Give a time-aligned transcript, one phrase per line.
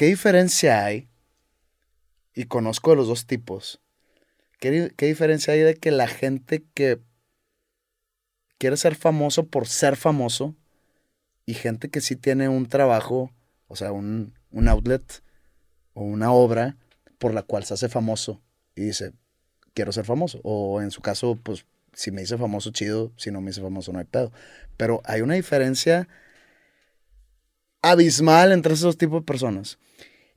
[0.00, 1.10] ¿qué diferencia hay?
[2.34, 3.82] Y conozco de los dos tipos.
[4.58, 7.02] ¿Qué, ¿Qué diferencia hay de que la gente que
[8.56, 10.56] quiere ser famoso por ser famoso
[11.44, 13.30] y gente que sí tiene un trabajo,
[13.68, 15.22] o sea, un, un outlet
[15.92, 16.78] o una obra
[17.18, 18.40] por la cual se hace famoso
[18.74, 19.12] y dice,
[19.74, 20.40] quiero ser famoso.
[20.44, 23.92] O en su caso, pues si me hice famoso, chido, si no me hice famoso,
[23.92, 24.32] no hay pedo.
[24.78, 26.08] Pero hay una diferencia
[27.82, 29.78] abismal entre esos tipos de personas.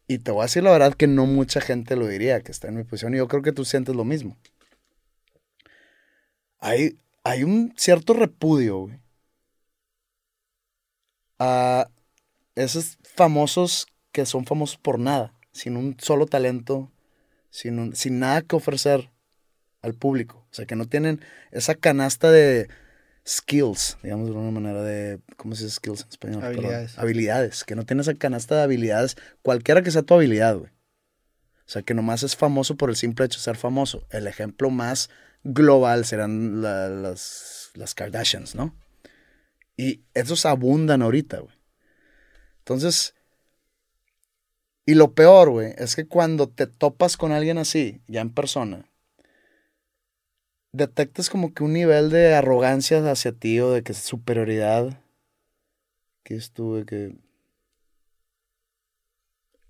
[0.07, 2.67] Y te voy a decir la verdad que no mucha gente lo diría que está
[2.67, 4.37] en mi posición y yo creo que tú sientes lo mismo.
[6.59, 8.89] Hay, hay un cierto repudio,
[11.39, 11.89] a
[12.55, 16.91] esos famosos que son famosos por nada, sin un solo talento,
[17.49, 19.11] sin, sin nada que ofrecer
[19.81, 20.45] al público.
[20.51, 22.69] O sea, que no tienen esa canasta de
[23.25, 26.41] skills, digamos de alguna manera de, ¿cómo se dice skills en español?
[26.41, 26.57] Perdón.
[26.65, 26.97] Habilidades.
[26.99, 30.71] Habilidades, que no tiene esa canasta de habilidades, cualquiera que sea tu habilidad, güey.
[31.65, 34.05] O sea, que nomás es famoso por el simple hecho de ser famoso.
[34.09, 35.09] El ejemplo más
[35.43, 38.75] global serán la- las, las Kardashians, ¿no?
[39.77, 41.55] Y esos abundan ahorita, güey.
[42.59, 43.15] Entonces,
[44.85, 48.89] y lo peor, güey, es que cuando te topas con alguien así, ya en persona,
[50.73, 54.99] detectas como que un nivel de arrogancia hacia ti o de que superioridad.
[56.23, 57.15] Que estuve que.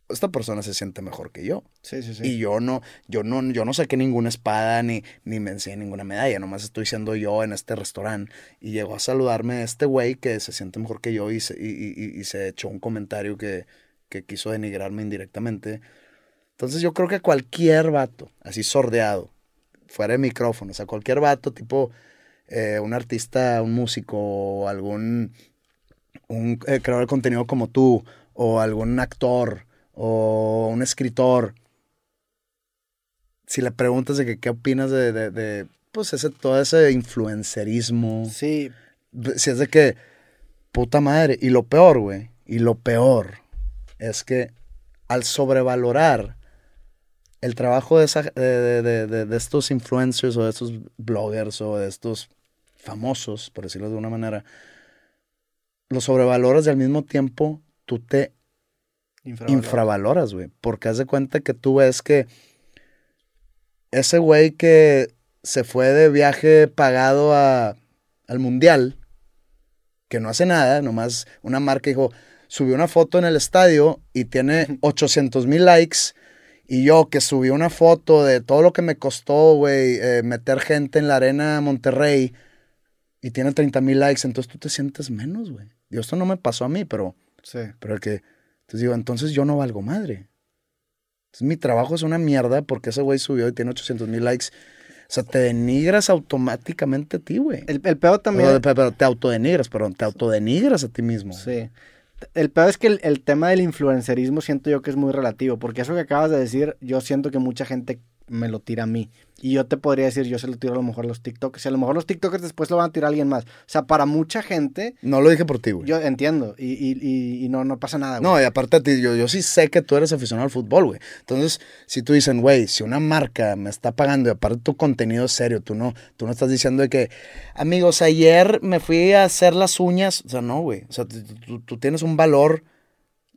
[0.09, 1.63] Esta persona se siente mejor que yo.
[1.81, 2.23] Sí, sí, sí.
[2.23, 6.03] Y yo no, yo no, yo no saqué ninguna espada ni, ni me enseñé ninguna
[6.03, 8.31] medalla, nomás estoy siendo yo en este restaurante.
[8.59, 12.19] Y llegó a saludarme este güey que se siente mejor que yo y se, y,
[12.19, 13.65] y- se echó un comentario que,
[14.09, 15.81] que quiso denigrarme indirectamente.
[16.51, 19.31] Entonces yo creo que cualquier vato, así sordeado,
[19.87, 21.91] fuera de micrófono, o sea, cualquier vato, tipo
[22.47, 25.33] eh, un artista, un músico, algún
[26.27, 31.53] un eh, creador de contenido como tú, o algún actor, o un escritor,
[33.45, 38.25] si le preguntas de que qué opinas de, de, de, pues ese, todo ese influencerismo,
[38.25, 38.71] Sí,
[39.35, 39.95] si es de que,
[40.71, 43.35] puta madre, y lo peor, güey, y lo peor
[43.99, 44.51] es que
[45.07, 46.35] al sobrevalorar
[47.43, 51.59] el trabajo de, esa- de, de- de- de- de estos influencers o de estos bloggers
[51.61, 52.29] o de estos
[52.77, 54.45] famosos, por decirlo de una manera,
[55.89, 58.33] los sobrevaloras y al mismo tiempo tú te
[59.25, 59.57] infravalorado.
[59.59, 60.49] infravaloras, güey.
[60.61, 62.27] Porque haz de cuenta que tú ves que
[63.91, 67.75] ese güey que se fue de viaje pagado a,
[68.27, 68.97] al mundial,
[70.07, 72.11] que no hace nada, nomás una marca dijo,
[72.47, 76.13] subió una foto en el estadio y tiene 800 mil likes.
[76.65, 80.59] Y yo que subí una foto de todo lo que me costó, güey, eh, meter
[80.59, 82.33] gente en la arena Monterrey
[83.21, 85.67] y tiene 30 mil likes, entonces tú te sientes menos, güey.
[85.89, 87.59] Y esto no me pasó a mí, pero Sí.
[87.79, 88.21] pero el que.
[88.61, 90.29] Entonces digo, entonces yo no valgo madre.
[91.27, 94.47] Entonces mi trabajo es una mierda porque ese güey subió y tiene 800 mil likes.
[95.09, 97.63] O sea, te denigras automáticamente a ti, güey.
[97.67, 98.47] El, el peor también.
[98.61, 101.33] Pero, pero te autodenigras, perdón, te autodenigras a ti mismo.
[101.33, 101.69] Sí.
[102.33, 105.81] El peor es que el, tema del influencerismo siento yo que es muy relativo, porque
[105.81, 109.09] eso que acabas de decir, yo siento que mucha gente me lo tira a mí.
[109.41, 111.65] Y yo te podría decir, yo se lo tiro a lo mejor a los TikTokers,
[111.65, 113.43] y a lo mejor los TikTokers después lo van a tirar a alguien más.
[113.43, 115.85] O sea, para mucha gente, No lo dije por ti, güey.
[115.85, 118.31] yo entiendo, y, y, y, y no, no pasa nada, güey.
[118.31, 120.85] No, y aparte a ti, yo, yo sí sé que tú eres aficionado al fútbol,
[120.85, 120.99] güey.
[121.19, 125.25] Entonces, si tú dicen, güey, si una marca me está pagando y aparte tu contenido
[125.25, 127.09] es serio, tú no, tú no estás diciendo de que,
[127.55, 130.23] amigos, ayer me fui a hacer las uñas.
[130.25, 130.85] O sea, no, güey.
[130.87, 132.63] O sea, tú, tú- tú tienes un valor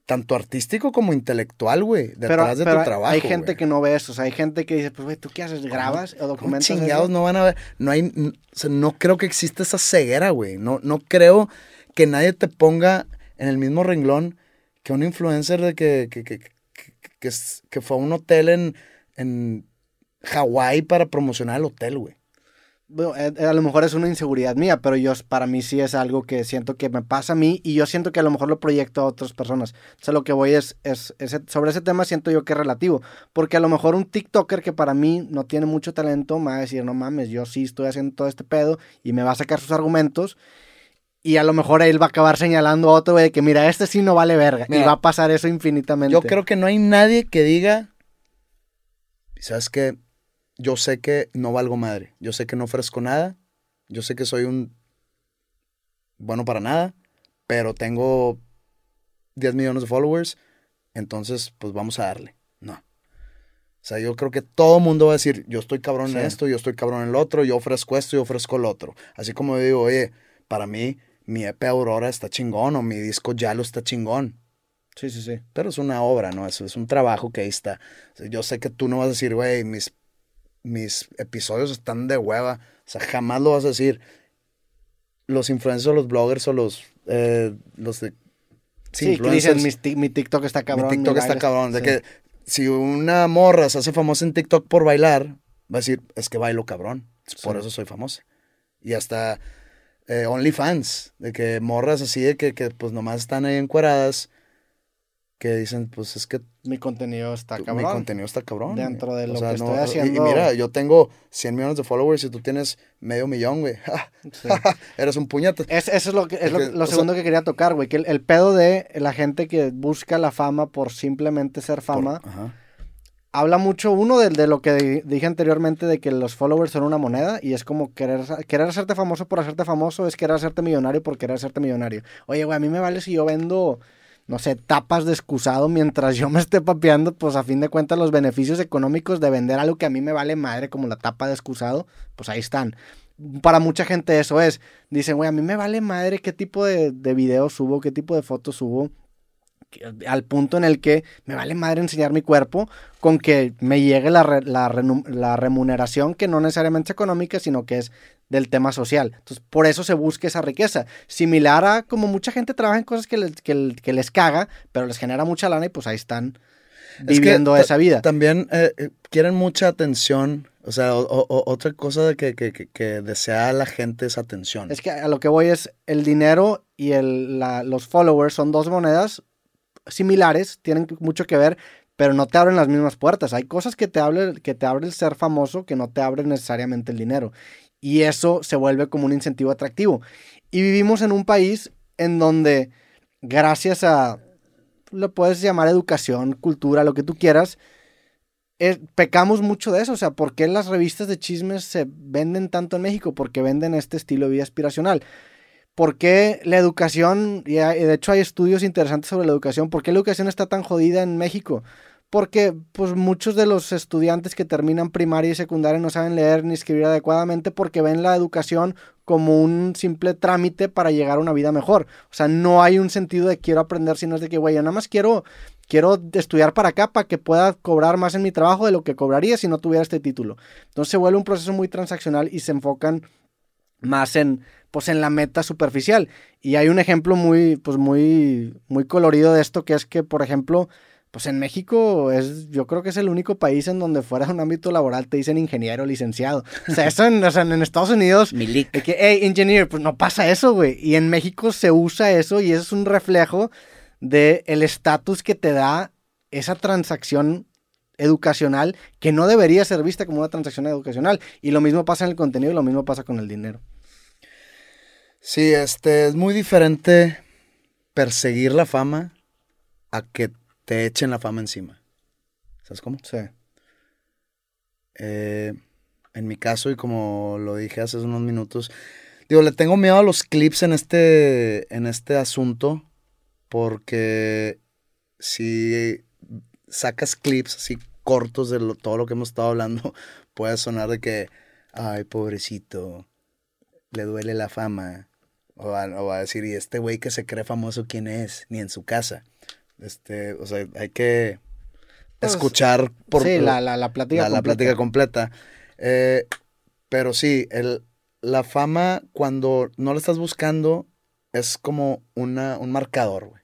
[0.07, 3.13] tanto artístico como intelectual, güey, detrás de tu trabajo.
[3.13, 5.31] hay gente que no ve eso, o sea, hay gente que dice, pues, güey, ¿tú
[5.35, 5.63] qué haces?
[5.67, 7.13] ¿Grabas o ¿Cómo documentas chingados eso?
[7.13, 7.57] no van a ver?
[7.79, 10.59] No hay, n- o sea, no creo que exista esa ceguera, güey.
[10.59, 11.49] No, no creo
[11.95, 13.07] que nadie te ponga
[13.37, 14.39] en el mismo renglón
[14.85, 17.31] que un influencer de que, que, que, que,
[17.71, 18.77] que fue a un hotel en,
[19.17, 19.67] en
[20.23, 22.15] Hawái para promocionar el hotel, güey.
[22.89, 25.95] Bueno, eh, a lo mejor es una inseguridad mía, pero yo para mí sí es
[25.97, 28.49] algo que siento que me pasa a mí y yo siento que a lo mejor
[28.49, 29.73] lo proyecto a otras personas.
[30.01, 31.13] O sea, lo que voy es, es
[31.49, 33.03] sobre ese tema siento yo que es relativo,
[33.33, 36.59] porque a lo mejor un TikToker que para mí no tiene mucho talento me va
[36.59, 39.37] a decir, no mames, yo sí estoy haciendo todo este pedo y me va a
[39.37, 40.37] sacar sus argumentos
[41.25, 43.69] y a lo mejor él va a acabar señalando a otro güey de que mira,
[43.69, 46.13] este sí no vale verga y va a pasar eso infinitamente.
[46.13, 47.89] Yo creo que no hay nadie que diga,
[49.41, 49.97] ¿sabes qué?
[50.59, 52.15] Yo sé que no valgo madre.
[52.21, 53.37] Yo sé que no ofrezco nada.
[53.89, 54.75] Yo sé que soy un
[56.19, 56.95] bueno para nada.
[57.47, 58.39] Pero tengo
[59.35, 60.37] 10 millones de followers.
[60.95, 62.35] Entonces, pues vamos a darle.
[62.61, 62.73] No.
[62.73, 66.27] O sea, yo creo que todo mundo va a decir, yo estoy cabrón en Sí.
[66.27, 68.97] esto, yo estoy cabrón en el otro, yo ofrezco esto, yo ofrezco lo otro.
[69.15, 70.11] Así como digo, oye,
[70.49, 74.41] para mí, mi EP Aurora está chingón o mi disco Yalo está chingón.
[74.97, 75.41] Sí, sí, sí.
[75.53, 76.47] Pero es una obra, ¿no?
[76.49, 77.79] Eso es un trabajo que ahí está.
[78.15, 79.93] O sea, yo sé que tú no vas a decir, güey, mis,
[80.67, 82.61] mis episodios están de hueva.
[82.87, 84.01] O sea, jamás lo vas a decir.
[85.27, 88.13] Los influencers o los bloggers o los, eh, los de...
[88.93, 90.89] Sí, que dicen, mi, ti- mi TikTok está cabrón.
[90.91, 91.73] mi TikTok mi está cabrón.
[91.73, 91.85] De sí.
[91.85, 92.03] que
[92.45, 95.27] si una morra se hace famosa en TikTok por bailar,
[95.73, 97.09] va a decir, es que bailo cabrón.
[97.43, 97.61] Por Sí.
[97.61, 98.23] eso soy famosa.
[98.81, 99.41] Y hasta
[100.07, 104.31] eh, OnlyFans, de que morras así de que, que pues nomás están ahí encueradas,
[105.39, 107.77] que dicen, pues es que Mi contenido está cabrón.
[107.77, 108.75] mi contenido está cabrón.
[108.77, 110.25] Dentro de O lo sea, que no- estoy haciendo.
[110.27, 113.75] Y, mira, yo tengo 100 millones de followers y tú tienes medio millón, güey.
[114.33, 114.49] Sí.
[114.99, 115.65] Eres un puñete.
[115.69, 117.89] Es, eso es lo, que, es lo, lo sea- segundo que quería tocar, güey.
[117.89, 122.21] Que el, el pedo de la gente que busca la fama por simplemente ser fama,
[122.21, 122.55] Por- ajá.
[123.33, 126.83] habla mucho, uno, de, de lo que di- dije anteriormente, de que los followers son
[126.83, 130.63] una moneda y es como querer, querer hacerte famoso por hacerte famoso, es querer hacerte
[130.63, 132.03] millonario por querer hacerte millonario.
[132.27, 133.79] Oye, güey, a mí me vale si yo vendo,
[134.27, 137.99] no sé, tapas de excusado mientras yo me esté papeando, pues a fin de cuentas
[137.99, 141.27] los beneficios económicos de vender algo que a mí me vale madre, como la tapa
[141.27, 141.87] de excusado,
[142.17, 142.77] pues ahí están.
[143.41, 144.61] Para mucha gente eso es.
[144.91, 148.15] Dicen, güey, a mí me vale madre qué tipo de, de videos subo, qué tipo
[148.15, 148.91] de fotos subo
[150.07, 152.69] al punto en el que me vale madre enseñar mi cuerpo
[153.01, 154.69] con que me llegue la, re- la,
[155.07, 157.93] la remuneración que no necesariamente es económica, sino que es
[158.29, 159.13] del tema social.
[159.19, 160.87] Entonces, por eso se busca esa riqueza.
[161.07, 164.87] Similar a como mucha gente trabaja en cosas que les, que, que les caga, pero
[164.87, 166.39] les genera mucha lana y pues ahí están
[167.01, 168.03] Es que viviendo esa vida.
[168.03, 170.49] También eh, eh, quieren mucha atención.
[170.65, 174.73] O sea, o- o- otra cosa que, que, que desea la gente es atención.
[174.73, 178.51] Es que a lo que voy es el dinero y el, la- los followers son
[178.51, 179.23] dos monedas
[179.87, 181.57] similares, tienen mucho que ver,
[181.97, 183.33] pero no te abren las mismas puertas.
[183.33, 186.29] Hay cosas que te abre, que te abre el ser famoso que no te abren
[186.29, 187.33] necesariamente el dinero.
[187.81, 190.03] Y eso se vuelve como un incentivo atractivo.
[190.51, 192.71] Y vivimos en un país en donde,
[193.23, 194.19] gracias a,
[194.91, 197.59] lo puedes llamar educación, cultura, lo que tú quieras,
[198.59, 199.93] eh, pecamos mucho de eso.
[199.93, 203.15] O sea, ¿por qué las revistas de chismes se venden tanto en México?
[203.15, 205.03] Porque venden este estilo de vida aspiracional.
[205.77, 209.93] ¿Por qué la educación, y de hecho hay estudios interesantes sobre la educación, ¿por qué
[209.93, 211.63] la educación está tan jodida en México?
[212.09, 216.55] Porque pues muchos de los estudiantes que terminan primaria y secundaria no saben leer ni
[216.55, 218.75] escribir adecuadamente porque ven la educación
[219.05, 221.87] como un simple trámite para llegar a una vida mejor.
[222.11, 224.63] O sea, no hay un sentido de quiero aprender, sino es de que, güey, yo
[224.63, 225.25] nada más quiero,
[225.69, 228.97] quiero estudiar para acá para que pueda cobrar más en mi trabajo de lo que
[228.97, 230.39] cobraría si no tuviera este título.
[230.69, 233.03] Entonces se vuelve un proceso muy transaccional y se enfocan
[233.81, 236.09] más en pues en la meta superficial.
[236.43, 240.23] Y hay un ejemplo muy pues muy muy colorido de esto que es que por
[240.23, 240.69] ejemplo
[241.11, 244.33] pues en México es yo creo que es el único país en donde fuera de
[244.33, 246.45] un ámbito laboral te dicen ingeniero licenciado.
[246.69, 248.71] O sea eso en, o sea, en Estados Unidos Milik.
[248.73, 250.77] de que hey engineer pues no pasa eso güey.
[250.81, 253.51] Y en México se usa eso y eso es un reflejo
[254.01, 255.93] de el estatus que te da
[256.31, 257.47] esa transacción
[257.99, 262.11] educacional que no debería ser vista como una transacción educacional y lo mismo pasa en
[262.11, 263.61] el contenido y lo mismo pasa con el dinero
[265.29, 267.19] Sí, este, es muy diferente
[267.95, 269.13] perseguir la fama
[269.91, 270.31] a que
[270.65, 271.83] te echen la fama encima.
[272.63, 272.99] ¿Sabes cómo?
[273.03, 273.17] sí
[274.95, 275.53] Eh,
[276.15, 278.71] en mi caso, y como lo dije hace unos minutos,
[279.29, 282.85] digo, le tengo miedo a los clips en este, en este asunto,
[283.49, 284.61] porque
[285.19, 286.05] si
[286.69, 289.95] sacas clips así cortos de lo- todo lo que hemos estado hablando,
[290.35, 291.29] puede sonar de que,
[291.73, 293.07] ay, pobrecito,
[293.91, 295.09] le duele la fama.
[295.59, 298.47] O va, o va a decir, y este güey que se cree famoso, ¿quién es?
[298.51, 299.25] Ni en su casa.
[299.79, 301.39] Este, o sea, hay que
[302.21, 304.55] Pues, escuchar por sí, la, la, la plática la, la completa.
[304.55, 305.31] plática completa.
[305.79, 306.27] Eh,
[306.89, 307.85] pero sí, el,
[308.21, 310.87] la fama cuando no la estás buscando
[311.33, 313.43] es como una, un marcador, güey.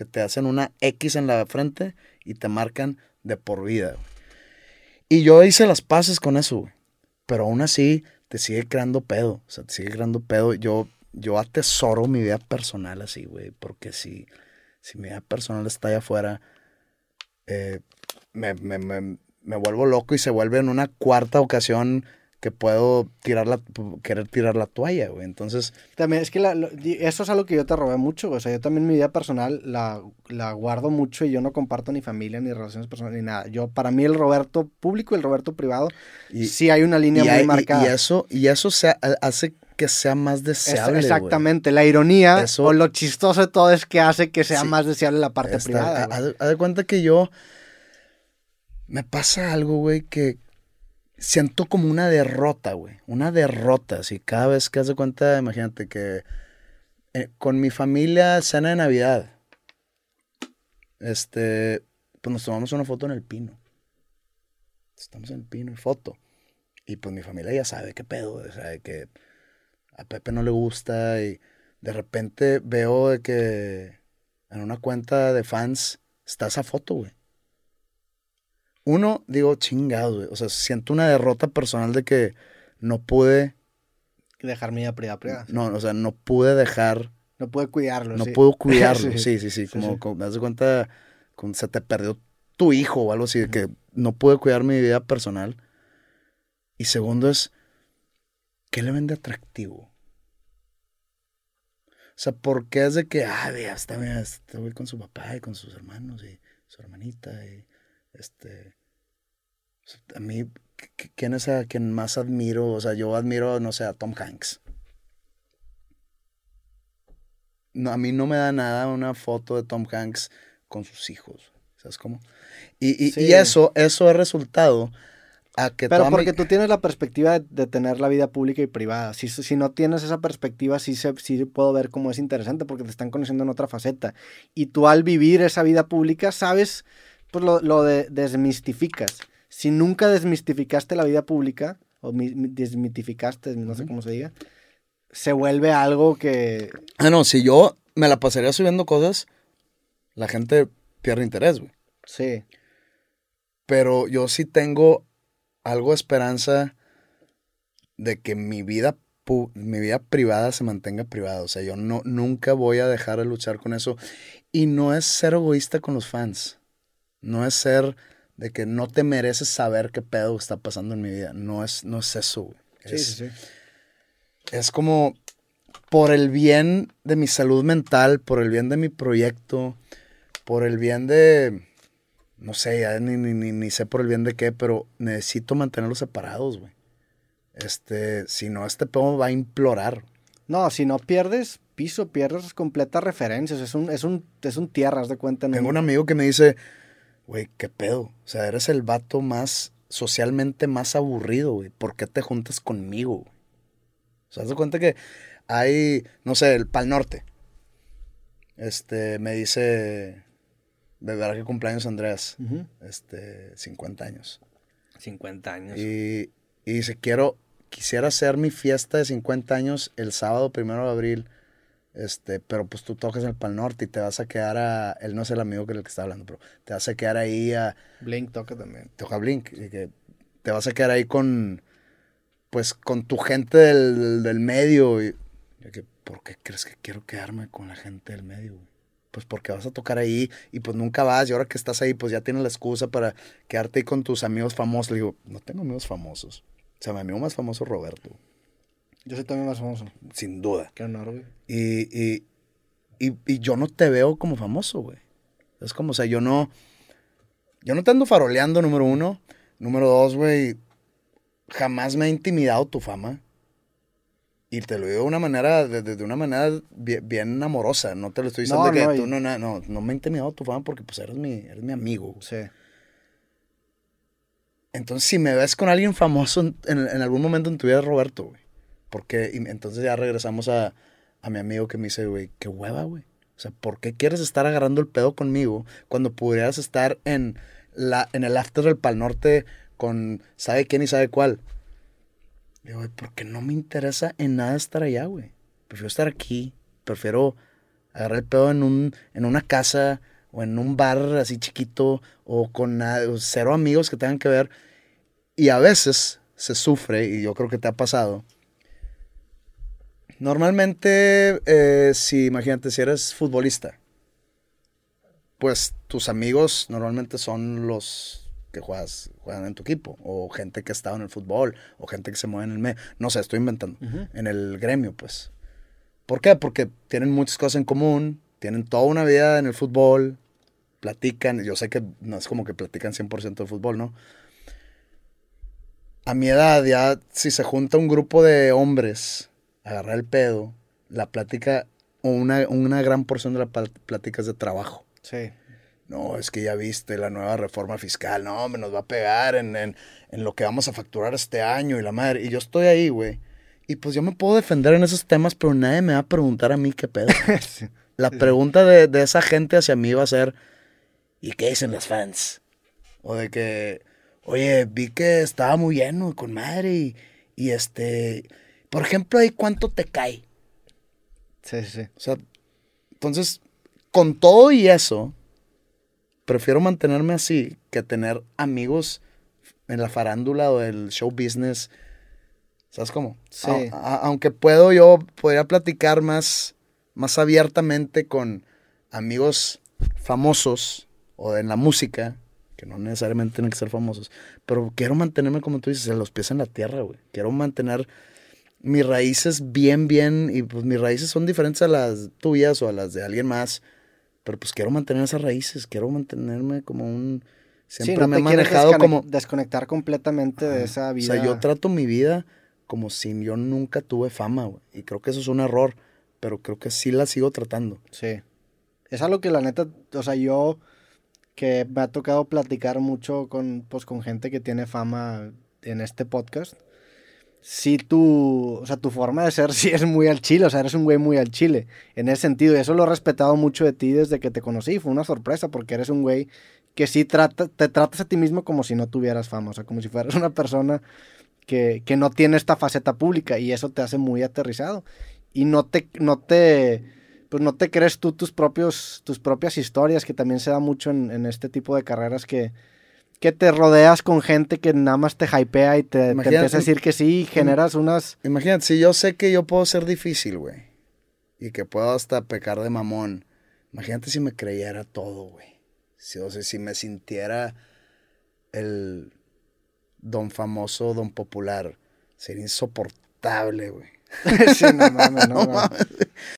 [0.00, 3.96] Que te hacen una X en la frente y te marcan de por vida.
[5.10, 6.70] Y yo hice las paces con eso.
[7.26, 9.42] Pero aún así te sigue creando pedo.
[9.46, 10.54] O sea, te sigue creando pedo.
[10.54, 13.50] Yo, yo atesoro mi vida personal así, güey.
[13.50, 14.26] Porque si,
[14.80, 16.40] si mi vida personal está allá afuera,
[17.46, 17.80] eh,
[18.32, 22.06] me, me, me vuelvo loco y se vuelve en una cuarta ocasión
[22.40, 23.60] que puedo tirar la,
[24.02, 25.26] querer tirar la toalla, güey.
[25.26, 28.28] Entonces, También es que la- lo- y eso es algo que yo te robé mucho,
[28.28, 28.38] güey.
[28.38, 31.92] o sea, yo también mi vida personal la, la guardo mucho y yo no comparto
[31.92, 33.46] ni familia, ni relaciones personales, ni nada.
[33.48, 35.88] Yo, para mí, el Roberto público y el Roberto privado,
[36.30, 37.84] y, sí hay una línea y muy hay- marcada.
[37.84, 40.98] y eso, y eso se, hace que sea más Es- deseable.
[40.98, 44.66] exactamente, la ironía Eso- o lo chistoso de todo es que hace que sea Sí.
[44.68, 46.04] más deseable la parte privada.
[46.10, 47.30] haz de cuenta que yo
[48.86, 50.38] me pasa algo, güey, que
[51.20, 52.98] siento como una derrota, güey.
[53.06, 56.24] Una derrota, así cada vez que haz de cuenta, imagínate que
[57.14, 59.30] eh, con mi familia cena de Navidad.
[61.00, 61.84] este,
[62.20, 63.58] pues nos tomamos una foto en el pino.
[64.98, 66.16] Estamos en el pino y foto.
[66.86, 69.08] Y pues mi familia ya sabe qué pedo, sea, de que
[69.96, 71.40] a Pepe no le gusta y
[71.80, 74.00] de repente veo de que
[74.50, 77.12] en una cuenta de fans está esa foto, güey.
[78.84, 80.28] Uno, digo, chingado, güey.
[80.30, 82.34] O sea, siento una derrota personal de que
[82.78, 83.54] no pude.
[84.42, 87.10] Dejar mi vida privada, No, o sea, no pude dejar.
[87.38, 88.16] No pude cuidarlo.
[88.16, 89.12] No puedo cuidarlo.
[89.18, 89.66] sí, sí, sí.
[89.66, 90.88] Como, como me das cuenta,
[91.34, 92.18] como se te perdió
[92.56, 95.56] tu hijo o algo así, de que no pude cuidar mi vida personal.
[96.78, 97.52] Y segundo es,
[98.70, 99.90] ¿qué le vende atractivo?
[101.86, 105.40] O sea, ¿por qué es de que, ah, vea, está, está con su papá y
[105.40, 107.66] con sus hermanos y su hermanita y
[108.12, 108.74] este...
[110.14, 110.48] A mí,
[111.16, 112.68] ¿quién es a quien más admiro?
[112.68, 114.60] O sea, yo admiro, no sé, a Tom Hanks.
[117.72, 120.30] No, a mí no me da nada una foto de Tom Hanks
[120.68, 121.52] con sus hijos.
[121.76, 122.20] ¿Sabes cómo?
[122.78, 124.92] Y, y, y eso, eso es resultado
[125.76, 129.14] pero porque tú tienes la perspectiva de, tener la vida pública y privada.
[129.14, 132.84] Si, si no tienes esa perspectiva, sí, se, sí puedo ver cómo es interesante porque
[132.84, 134.14] te están conociendo en otra faceta.
[134.54, 136.84] Y tú al vivir esa vida pública, sabes,
[137.30, 139.18] pues lo, lo de, desmistificas.
[139.48, 144.32] Si nunca desmistificaste la vida pública, o desmitificaste, no sé cómo se diga,
[145.10, 146.70] se vuelve algo que...
[146.98, 149.26] Ah, no, si yo me la pasaría subiendo cosas,
[150.14, 150.68] la gente
[151.02, 151.72] pierde interés, güey.
[152.04, 152.44] Sí.
[153.66, 155.04] Pero yo sí tengo
[155.64, 156.74] algo de esperanza
[157.96, 158.96] de que mi vida,
[159.54, 161.42] mi vida privada se mantenga privada.
[161.42, 163.96] O sea, yo no, nunca voy a dejar de luchar con eso.
[164.52, 166.59] Y no es ser egoísta con los fans.
[167.20, 167.96] No es ser
[168.36, 171.32] de que no te mereces saber qué pedo está pasando en mi vida.
[171.34, 173.46] No es, no es eso, Es, sí, sí.
[174.52, 175.14] es como
[175.90, 179.76] por el bien de mi salud mental, por el bien de mi proyecto,
[180.44, 181.62] por el bien de
[182.40, 185.98] no sé, ya ni, ni, ni, sé por el bien de qué, pero necesito mantenerlos
[185.98, 186.72] separados, güey.
[187.54, 190.04] Este, si no, este pedo va a implorar.
[190.46, 193.60] No, si no pierdes piso, pierdes completas referencias.
[193.60, 195.48] Es un, es un, es un tierra, de cuenta.
[195.50, 196.56] Tengo un amigo que me dice,
[197.30, 198.00] güey, qué pedo.
[198.00, 201.70] O sea, eres el vato más, socialmente más aburrido, güey.
[201.70, 203.18] ¿Por qué te juntas conmigo?
[203.18, 204.96] O sea, haz de cuenta que
[205.46, 207.24] hay, no sé, el Pal Norte.
[208.56, 210.24] Este, me dice,
[210.98, 212.36] de verdad que cumpleaños Andrés,
[212.80, 214.40] este, 50 años.
[214.98, 215.78] 50 años.
[215.78, 216.32] Y,
[216.64, 221.28] y dice, quiero, quisiera hacer mi fiesta de 50 años el sábado primero de abril,
[221.94, 224.92] este, pero pues tú tocas en el Pal Norte y te vas a quedar a,
[225.00, 227.16] él no es el amigo que el que está hablando, pero te vas a quedar
[227.16, 227.76] ahí a...
[228.00, 228.90] Blink toca también.
[228.96, 229.90] Toca Blink, y que
[230.42, 231.62] te vas a quedar ahí con,
[232.50, 235.02] pues, con tu gente del, del medio.
[235.02, 235.16] Y,
[235.72, 238.58] que, ¿por qué crees que quiero quedarme con la gente del medio,
[239.10, 241.94] pues porque vas a tocar ahí y pues nunca vas y ahora que estás ahí
[241.94, 243.14] pues ya tienes la excusa para
[243.48, 244.92] quedarte ahí con tus amigos famosos.
[244.92, 246.44] Le digo, no tengo amigos famosos.
[246.78, 248.10] O sea, mi amigo más famoso es Roberto.
[249.04, 249.86] Yo soy también más famoso.
[250.12, 250.72] Sin duda.
[250.74, 251.24] Qué honor, güey.
[251.46, 252.24] Y, y,
[252.98, 254.98] y, y, yo no te veo como famoso, güey.
[255.60, 256.50] Es como, o sea, yo no...
[257.62, 259.20] Yo no te ando faroleando, número uno.
[259.58, 260.56] Número dos, güey,
[261.50, 263.20] jamás me ha intimidado tu fama.
[264.48, 267.94] Y te lo digo de una manera, de, una manera bien, amorosa.
[267.94, 270.44] No te lo estoy diciendo que tú no, no, no, no me he intimidado tu
[270.44, 272.16] fama porque pues eres mi, eres mi amigo.
[272.20, 272.36] Sí.
[274.72, 278.24] Entonces, si me ves con alguien famoso en, en, algún momento en tu vida, Roberto,
[278.24, 278.40] güey.
[278.90, 280.74] Porque entonces ya regresamos a,
[281.22, 283.04] a mi amigo que me dice, güey, qué hueva, güey.
[283.36, 287.38] O sea, ¿por qué quieres estar agarrando el pedo conmigo cuando pudieras estar en,
[287.74, 289.46] la, en el after del Pal Norte
[289.78, 291.40] con sabe quién y sabe cuál?
[292.62, 295.32] Digo, porque no me interesa en nada estar allá, güey.
[295.68, 296.52] Prefiero estar aquí.
[296.84, 297.36] Prefiero
[297.92, 300.00] agarrar el pedo en, un, en una casa
[300.32, 302.82] o en un bar así chiquito o con
[303.18, 304.50] cero amigos que tengan que ver.
[305.36, 308.24] Y a veces se sufre, y yo creo que te ha pasado.
[310.20, 313.80] Normalmente, eh, si imagínate, si eres futbolista,
[315.38, 320.72] pues tus amigos normalmente son los que juegas, juegan en tu equipo, o gente que
[320.72, 322.76] ha estado en el fútbol, o gente que se mueve en el medio.
[322.98, 323.78] No sé, estoy inventando.
[324.12, 325.30] En el gremio, pues.
[326.04, 326.36] ¿Por qué?
[326.36, 330.18] Porque tienen muchas cosas en común, tienen toda una vida en el fútbol,
[330.80, 331.42] platican.
[331.44, 333.94] Yo sé que no es como que platican 100% de fútbol, ¿no?
[336.04, 339.29] A mi edad, ya si se junta un grupo de hombres
[339.64, 340.54] agarrar el pedo,
[340.88, 341.66] la plática,
[342.02, 344.84] o una, una gran porción de la plática es de trabajo.
[345.02, 345.30] Sí
[345.90, 349.34] no, es que ya viste la nueva reforma fiscal, no, me nos va a pegar
[349.34, 349.76] en, en,
[350.10, 352.22] en, lo que vamos a facturar este año y la madre.
[352.22, 353.18] Y yo estoy ahí, güey.
[353.66, 356.52] Y pues yo me puedo defender en esos temas, pero nadie me va a preguntar
[356.52, 357.08] a mí qué pedo.
[357.96, 360.34] La pregunta de, de, esa gente hacia mí va a ser,
[361.20, 362.40] ¿y qué dicen los fans?
[363.02, 363.82] O de que,
[364.22, 366.96] oye, vi que estaba muy lleno, con madre, y,
[367.36, 368.24] y este,
[368.70, 370.22] por ejemplo, ahí cuánto te cae.
[371.42, 371.80] Sí, sí, sí.
[371.96, 372.16] O sea,
[372.92, 373.40] entonces,
[373.90, 375.12] con todo y eso,
[376.24, 379.00] prefiero mantenerme así que tener amigos
[379.68, 381.70] en la farándula o del show business.
[382.70, 383.16] ¿Sabes cómo?
[383.30, 383.50] Sí.
[383.72, 386.54] A- a- aunque puedo, yo podría platicar más,
[386.94, 388.44] más abiertamente con
[388.92, 389.60] amigos
[389.96, 390.86] famosos
[391.16, 392.16] o en la música,
[392.56, 394.10] que no necesariamente tienen que ser famosos,
[394.46, 396.98] pero quiero mantenerme, como tú dices, en los pies en la tierra, güey.
[397.12, 397.88] Quiero mantener
[398.62, 402.72] mis raíces bien, bien, y pues mis raíces son diferentes a las tuyas o a
[402.72, 403.62] las de alguien más,
[404.24, 407.24] pero pues quiero mantener esas raíces, quiero mantenerme como un...
[407.66, 409.02] Siempre sí, no me he manejado como...
[409.06, 411.14] desconectar completamente de esa O vida.
[411.14, 412.26] sea, yo trato mi vida
[412.66, 414.62] como si yo nunca tuve fama, güey.
[414.72, 415.74] Y creo que eso es un error,
[416.18, 417.80] pero creo que sí la sigo tratando.
[417.90, 418.20] Sí.
[418.90, 420.58] Es algo que la neta, o sea, yo
[421.34, 426.04] que me ha tocado platicar mucho con, pues, con gente que tiene fama en este
[426.04, 426.54] podcast.
[427.42, 430.60] Sí, tu, o sea, tu forma de ser sí es muy al chile, o sea,
[430.60, 433.64] eres un güey muy al chile, en ese sentido, y eso lo he respetado mucho
[433.64, 436.28] de ti desde que te conocí, fue una sorpresa, porque eres un güey
[436.74, 439.64] que sí trata, te tratas a ti mismo como si no tuvieras fama, o sea,
[439.64, 440.82] como si fueras una persona
[441.46, 444.84] que, que no tiene esta faceta pública, y eso te hace muy aterrizado,
[445.32, 446.84] y no te, no te,
[447.30, 450.90] pues no te crees tú tus propios, tus propias historias, que también se da mucho
[450.90, 452.52] en este tipo de carreras que,
[453.20, 456.60] que te rodeas con gente que nada más te hypea y te, te empieza a
[456.60, 458.18] decir que sí, y generas unas...
[458.24, 460.64] Imagínate, si yo sé que yo puedo ser difícil, güey,
[461.38, 463.26] y que puedo hasta pecar de mamón,
[463.72, 465.60] imagínate si me creyera todo, güey.
[465.98, 467.54] Si, o sea, si me sintiera
[468.52, 469.12] el
[469.98, 471.76] don famoso, don popular,
[472.16, 473.88] sería insoportable, güey.
[474.54, 475.86] sí, no mames, no, No mames.